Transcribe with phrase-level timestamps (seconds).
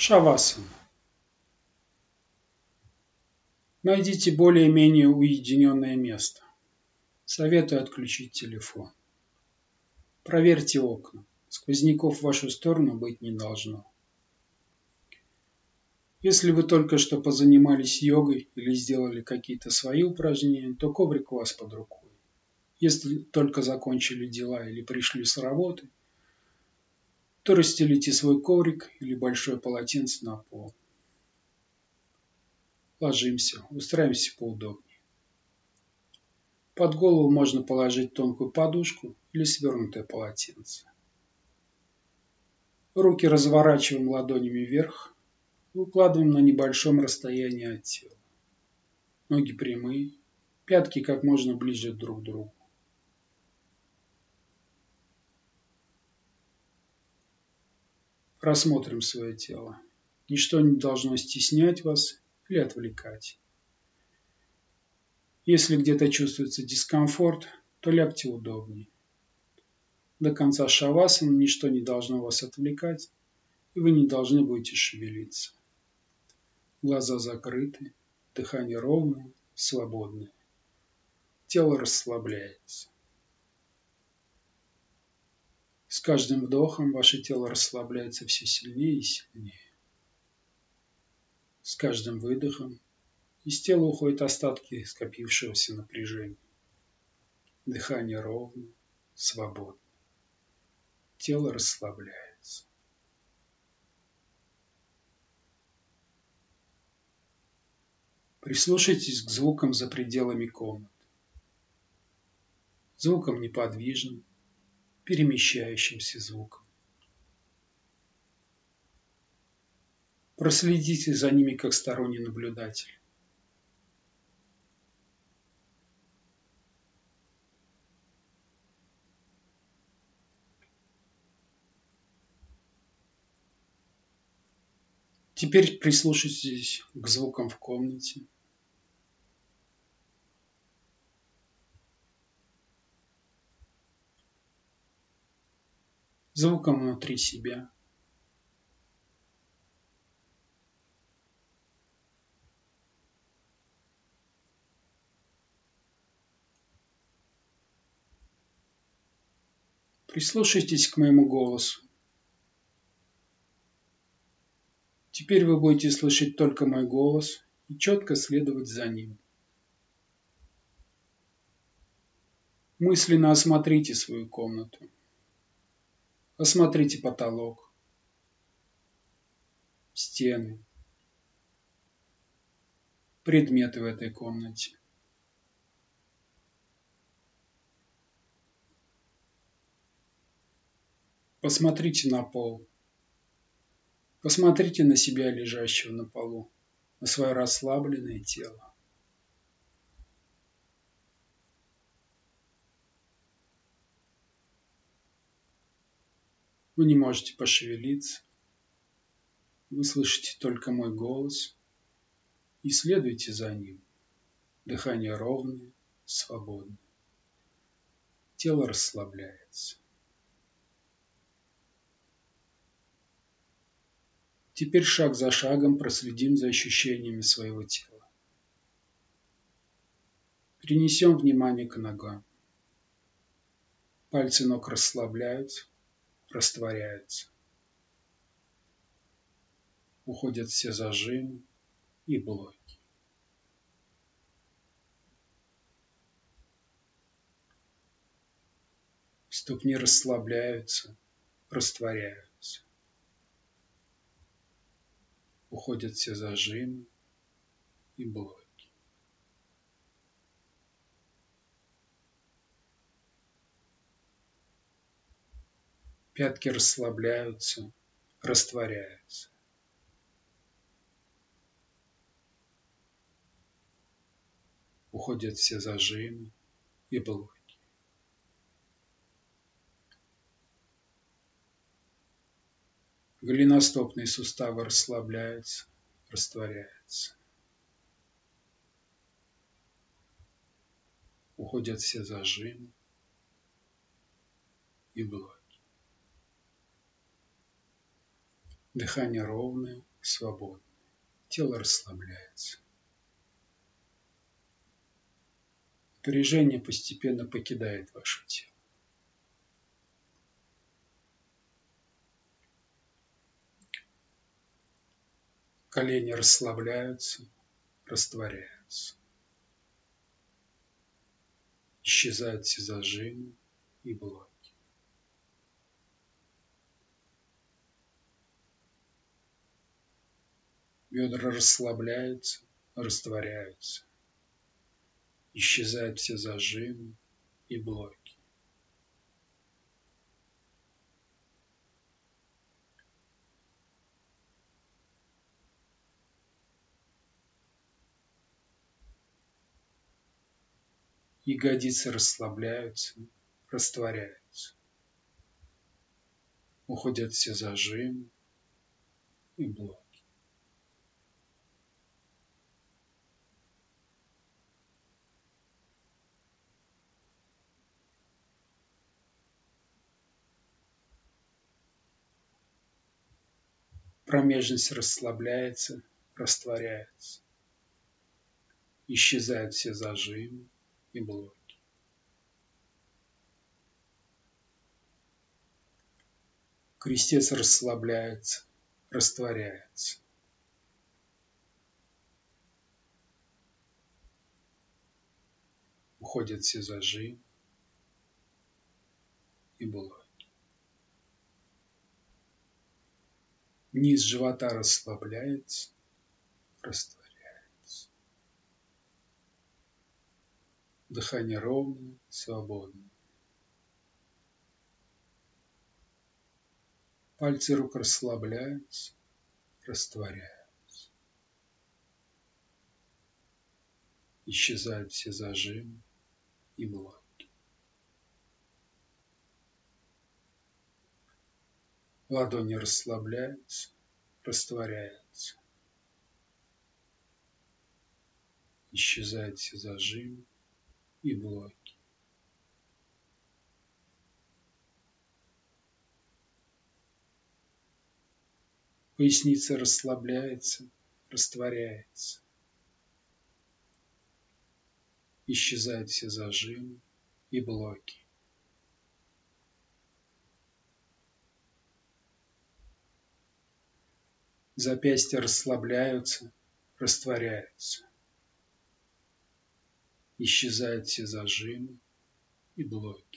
[0.00, 0.62] Шавасан.
[3.82, 6.40] Найдите более-менее уединенное место.
[7.24, 8.92] Советую отключить телефон.
[10.22, 11.26] Проверьте окна.
[11.48, 13.90] Сквозняков в вашу сторону быть не должно.
[16.20, 21.52] Если вы только что позанимались йогой или сделали какие-то свои упражнения, то коврик у вас
[21.52, 22.08] под рукой.
[22.78, 25.88] Если только закончили дела или пришли с работы,
[27.42, 30.74] то расстелите свой коврик или большое полотенце на пол.
[33.00, 34.98] Ложимся, устраиваемся поудобнее.
[36.74, 40.86] Под голову можно положить тонкую подушку или свернутое полотенце.
[42.94, 45.14] Руки разворачиваем ладонями вверх
[45.74, 48.16] и укладываем на небольшом расстоянии от тела.
[49.28, 50.12] Ноги прямые,
[50.64, 52.52] пятки как можно ближе друг к другу.
[58.48, 59.78] Рассмотрим свое тело.
[60.26, 62.18] Ничто не должно стеснять вас
[62.48, 63.38] или отвлекать.
[65.44, 67.46] Если где-то чувствуется дискомфорт,
[67.80, 68.88] то лягте удобнее.
[70.18, 73.10] До конца шавасана ничто не должно вас отвлекать,
[73.74, 75.52] и вы не должны будете шевелиться.
[76.80, 77.92] Глаза закрыты,
[78.34, 80.32] дыхание ровное, свободное.
[81.48, 82.88] Тело расслабляется.
[85.88, 89.72] С каждым вдохом ваше тело расслабляется все сильнее и сильнее.
[91.62, 92.78] С каждым выдохом
[93.44, 96.36] из тела уходят остатки скопившегося напряжения.
[97.64, 98.66] Дыхание ровно,
[99.14, 99.80] свободно.
[101.16, 102.64] Тело расслабляется.
[108.40, 110.92] Прислушайтесь к звукам за пределами комнаты.
[112.98, 114.24] Звукам неподвижным,
[115.08, 116.60] перемещающимся звуком.
[120.36, 122.92] Проследите за ними как сторонний наблюдатель.
[135.32, 138.26] Теперь прислушайтесь к звукам в комнате.
[146.38, 147.68] Звуком внутри себя.
[160.06, 161.82] Прислушайтесь к моему голосу.
[165.10, 169.18] Теперь вы будете слышать только мой голос и четко следовать за ним.
[172.78, 174.88] Мысленно осмотрите свою комнату.
[176.38, 177.74] Осмотрите потолок,
[179.92, 180.64] стены,
[183.24, 184.78] предметы в этой комнате.
[191.40, 192.68] Посмотрите на пол.
[194.20, 196.52] Посмотрите на себя, лежащего на полу,
[197.00, 198.67] на свое расслабленное тело.
[206.78, 208.20] Вы не можете пошевелиться.
[209.68, 211.56] Вы слышите только мой голос
[212.62, 213.82] и следуйте за ним.
[214.64, 215.72] Дыхание ровное,
[216.04, 216.78] свободное.
[218.36, 219.76] Тело расслабляется.
[224.52, 228.08] Теперь шаг за шагом проследим за ощущениями своего тела.
[230.60, 232.24] Перенесем внимание к ногам.
[234.10, 235.66] Пальцы ног расслабляются,
[236.30, 237.28] растворяются.
[240.04, 241.42] Уходят все зажимы
[242.06, 242.78] и блоки.
[249.28, 250.96] Ступни расслабляются,
[251.50, 252.62] растворяются.
[255.50, 256.86] Уходят все зажимы
[257.96, 258.37] и блоки.
[266.18, 267.72] Пятки расслабляются,
[268.22, 269.30] растворяются.
[274.90, 276.32] Уходят все зажимы
[276.90, 277.56] и блоки.
[283.20, 285.68] Голеностопные суставы расслабляются,
[286.08, 287.16] растворяются.
[291.36, 292.72] Уходят все зажимы
[294.94, 295.37] и блоки.
[298.74, 300.62] Дыхание ровное, свободное.
[301.28, 302.58] Тело расслабляется.
[305.96, 308.50] Напряжение постепенно покидает ваше тело.
[315.68, 317.28] Колени расслабляются,
[317.84, 318.96] растворяются.
[321.82, 323.34] Исчезают все зажимы
[323.84, 324.37] и блоки.
[330.90, 332.40] Бедра расслабляются,
[332.74, 333.84] растворяются.
[335.34, 336.94] Исчезают все зажимы
[337.48, 338.16] и блоки.
[351.26, 352.98] Ягодицы расслабляются,
[353.50, 354.54] растворяются.
[356.66, 358.08] Уходят все зажимы
[359.36, 359.87] и блоки.
[374.08, 375.82] Промежность расслабляется,
[376.14, 377.20] растворяется.
[378.86, 380.48] Исчезают все зажимы
[380.94, 381.58] и блоки.
[386.78, 388.46] Крестец расслабляется,
[388.88, 389.98] растворяется.
[396.00, 397.18] Уходят все зажимы
[399.58, 400.07] и блоки.
[403.72, 405.70] Низ живота расслабляется,
[406.62, 407.90] растворяется.
[410.88, 412.88] Дыхание ровное, свободное.
[417.18, 418.94] Пальцы рук расслабляются,
[419.66, 420.90] растворяются.
[424.24, 425.82] Исчезают все зажимы
[426.56, 426.97] и блоки.
[432.08, 433.70] Ладони расслабляются,
[434.24, 435.36] растворяются.
[438.72, 440.24] Исчезают все зажимы
[441.02, 441.76] и блоки.
[448.96, 450.68] Поясница расслабляется,
[451.10, 452.20] растворяется.
[455.26, 456.80] Исчезают все зажимы
[457.30, 458.07] и блоки.
[464.60, 466.32] Запястья расслабляются,
[466.80, 467.84] растворяются.
[470.18, 471.78] Исчезают все зажимы
[472.56, 473.07] и блоки.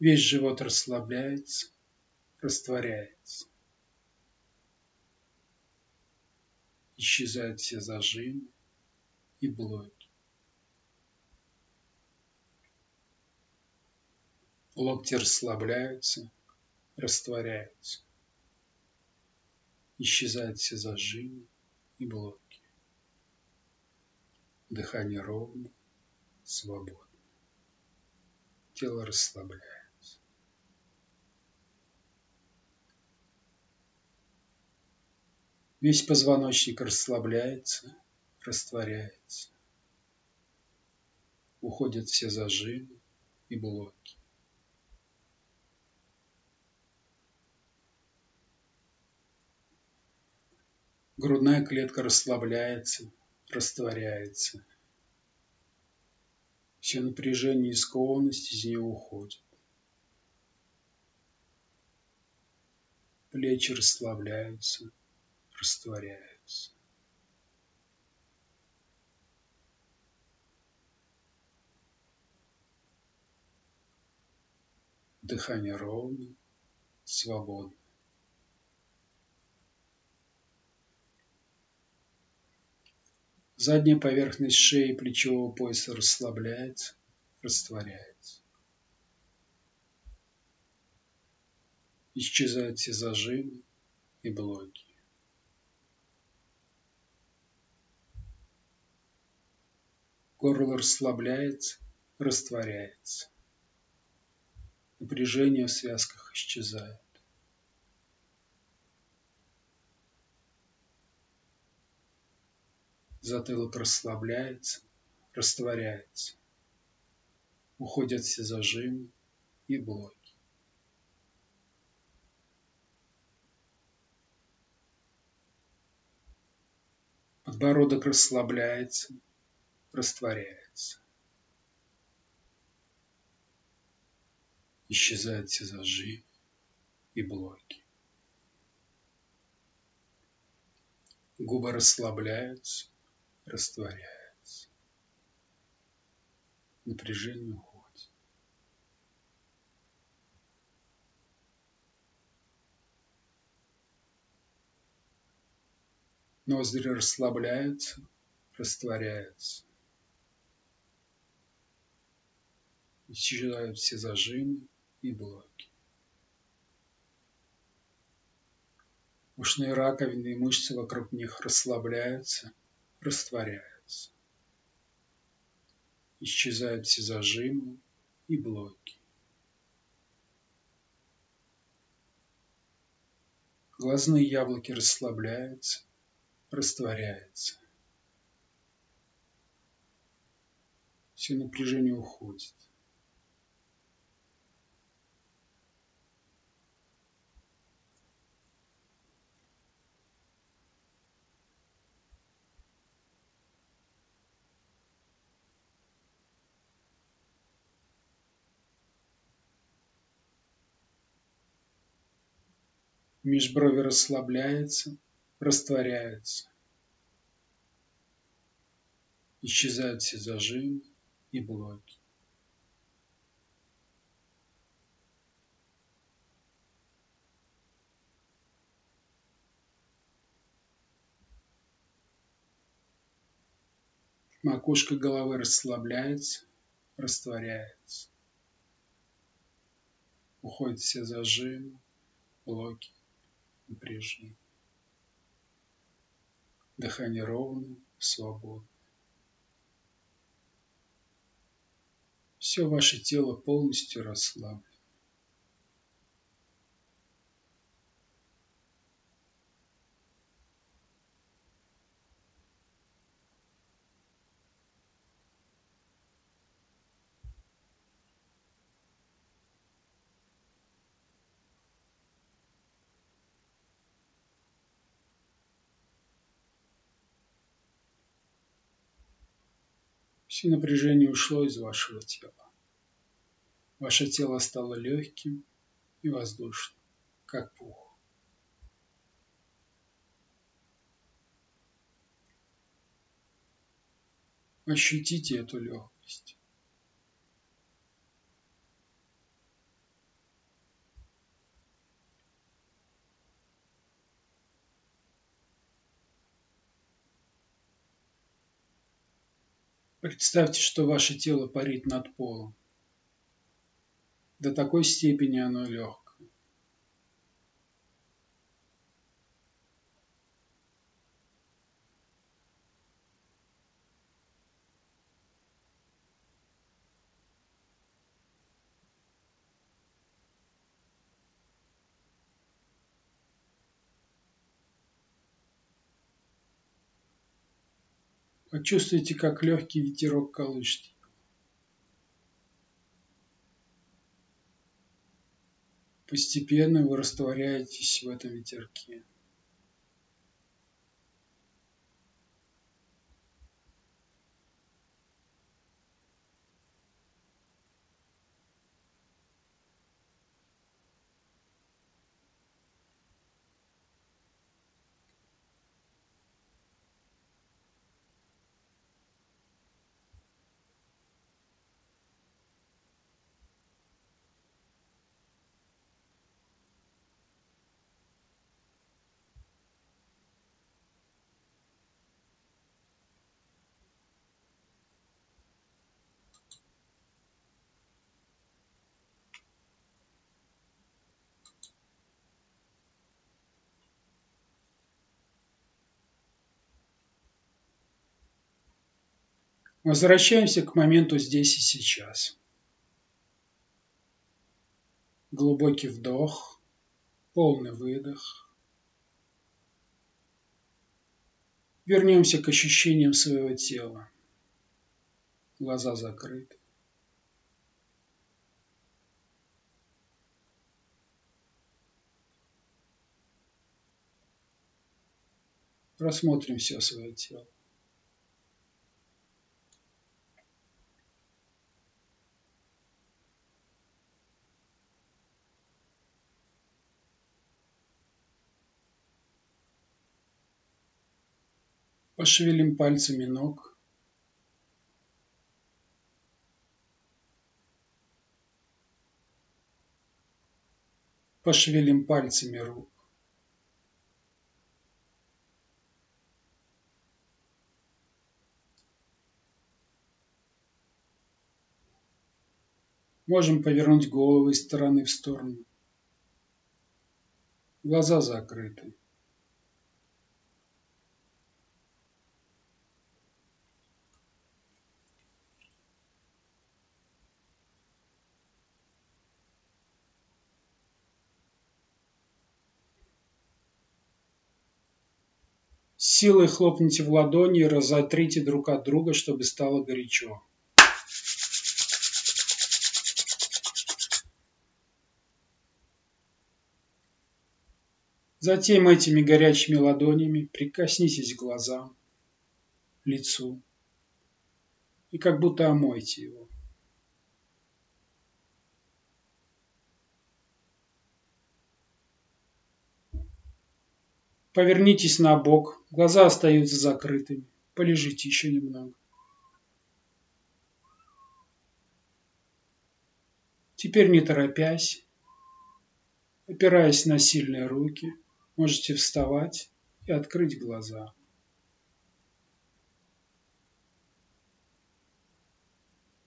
[0.00, 1.66] Весь живот расслабляется,
[2.40, 3.46] растворяется.
[6.96, 8.48] Исчезают все зажимы
[9.40, 10.08] и блоки.
[14.74, 16.30] Локти расслабляются,
[16.96, 18.00] растворяются.
[19.98, 21.46] Исчезают все зажимы
[21.98, 22.62] и блоки.
[24.70, 25.70] Дыхание ровно,
[26.42, 27.06] свободно.
[28.72, 29.79] Тело расслабляется.
[35.80, 37.96] Весь позвоночник расслабляется,
[38.44, 39.48] растворяется.
[41.62, 43.00] Уходят все зажимы
[43.48, 44.18] и блоки.
[51.16, 53.10] Грудная клетка расслабляется,
[53.48, 54.64] растворяется.
[56.80, 59.42] Все напряжение и скованность из нее уходят.
[63.30, 64.90] Плечи расслабляются,
[65.60, 66.72] растворяются.
[75.22, 76.34] Дыхание ровно,
[77.04, 77.76] свободно.
[83.56, 86.94] Задняя поверхность шеи и плечевого пояса расслабляется,
[87.42, 88.40] растворяется.
[92.14, 93.62] Исчезают все зажимы
[94.22, 94.89] и блоки.
[100.40, 101.78] Горло расслабляется,
[102.18, 103.28] растворяется.
[104.98, 106.98] Напряжение в связках исчезает.
[113.20, 114.80] Затылок расслабляется,
[115.34, 116.36] растворяется.
[117.76, 119.10] Уходят все зажимы
[119.68, 120.34] и блоки.
[127.44, 129.14] Подбородок расслабляется,
[129.92, 131.00] растворяется.
[134.88, 136.24] Исчезают все зажимы
[137.14, 137.84] и блоки.
[141.38, 142.88] Губы расслабляются,
[143.46, 144.68] растворяются.
[146.84, 148.10] Напряжение уходит.
[156.46, 158.02] Ноздри расслабляются,
[158.58, 159.69] растворяются.
[163.12, 164.68] Исчезают все зажимы
[165.02, 165.68] и блоки.
[169.36, 172.52] Ушные раковины и мышцы вокруг них расслабляются,
[173.00, 174.12] растворяются.
[176.20, 177.80] Исчезают все зажимы
[178.28, 178.96] и блоки.
[183.76, 185.82] Глазные яблоки расслабляются,
[186.52, 187.58] растворяется.
[191.16, 192.54] Все напряжение уходит.
[213.30, 214.96] Межброви расслабляется,
[215.38, 216.48] растворяются.
[219.40, 220.82] Исчезают все зажимы
[221.30, 221.96] и блоки.
[234.42, 236.46] Макушка головы расслабляется,
[236.96, 238.08] растворяется.
[240.42, 241.78] Уходят все зажимы,
[242.44, 242.90] блоки,
[243.70, 244.36] напряжение.
[246.76, 248.68] Дыхание ровное, свободное.
[252.38, 254.69] Все ваше тело полностью расслаблено.
[280.40, 282.50] Все напряжение ушло из вашего тела.
[283.78, 285.44] Ваше тело стало легким
[286.00, 286.80] и воздушным,
[287.26, 287.94] как пух.
[294.64, 296.39] Ощутите эту легкость.
[310.00, 312.54] Представьте, что ваше тело парит над полом.
[314.38, 315.99] До такой степени оно легкое.
[338.50, 340.92] Почувствуйте, как легкий ветерок колышет.
[346.08, 349.04] Постепенно вы растворяетесь в этом ветерке.
[399.90, 402.38] Возвращаемся к моменту здесь и сейчас.
[405.32, 406.60] Глубокий вдох,
[407.32, 408.48] полный выдох.
[411.86, 414.08] Вернемся к ощущениям своего тела.
[415.58, 416.56] Глаза закрыты.
[425.98, 427.44] Рассмотрим все свое тело.
[442.20, 443.78] Пошевелим пальцами ног.
[451.40, 452.90] Пошевелим пальцами рук.
[463.26, 465.64] Можем повернуть голову из стороны в сторону.
[467.82, 468.92] Глаза закрыты.
[486.02, 490.40] Силой хлопните в ладони и разотрите друг от друга, чтобы стало горячо.
[498.38, 501.94] Затем этими горячими ладонями прикоснитесь к глазам,
[503.04, 503.60] лицу
[505.10, 506.49] и как будто омойте его.
[514.52, 517.44] Повернитесь на бок, глаза остаются закрытыми.
[517.74, 518.92] Полежите еще немного.
[523.76, 525.06] Теперь не торопясь,
[526.46, 528.12] опираясь на сильные руки,
[528.56, 529.70] можете вставать
[530.06, 531.14] и открыть глаза.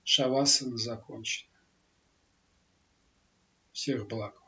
[0.03, 1.51] Шавасана закончена.
[3.71, 4.42] Всех благ.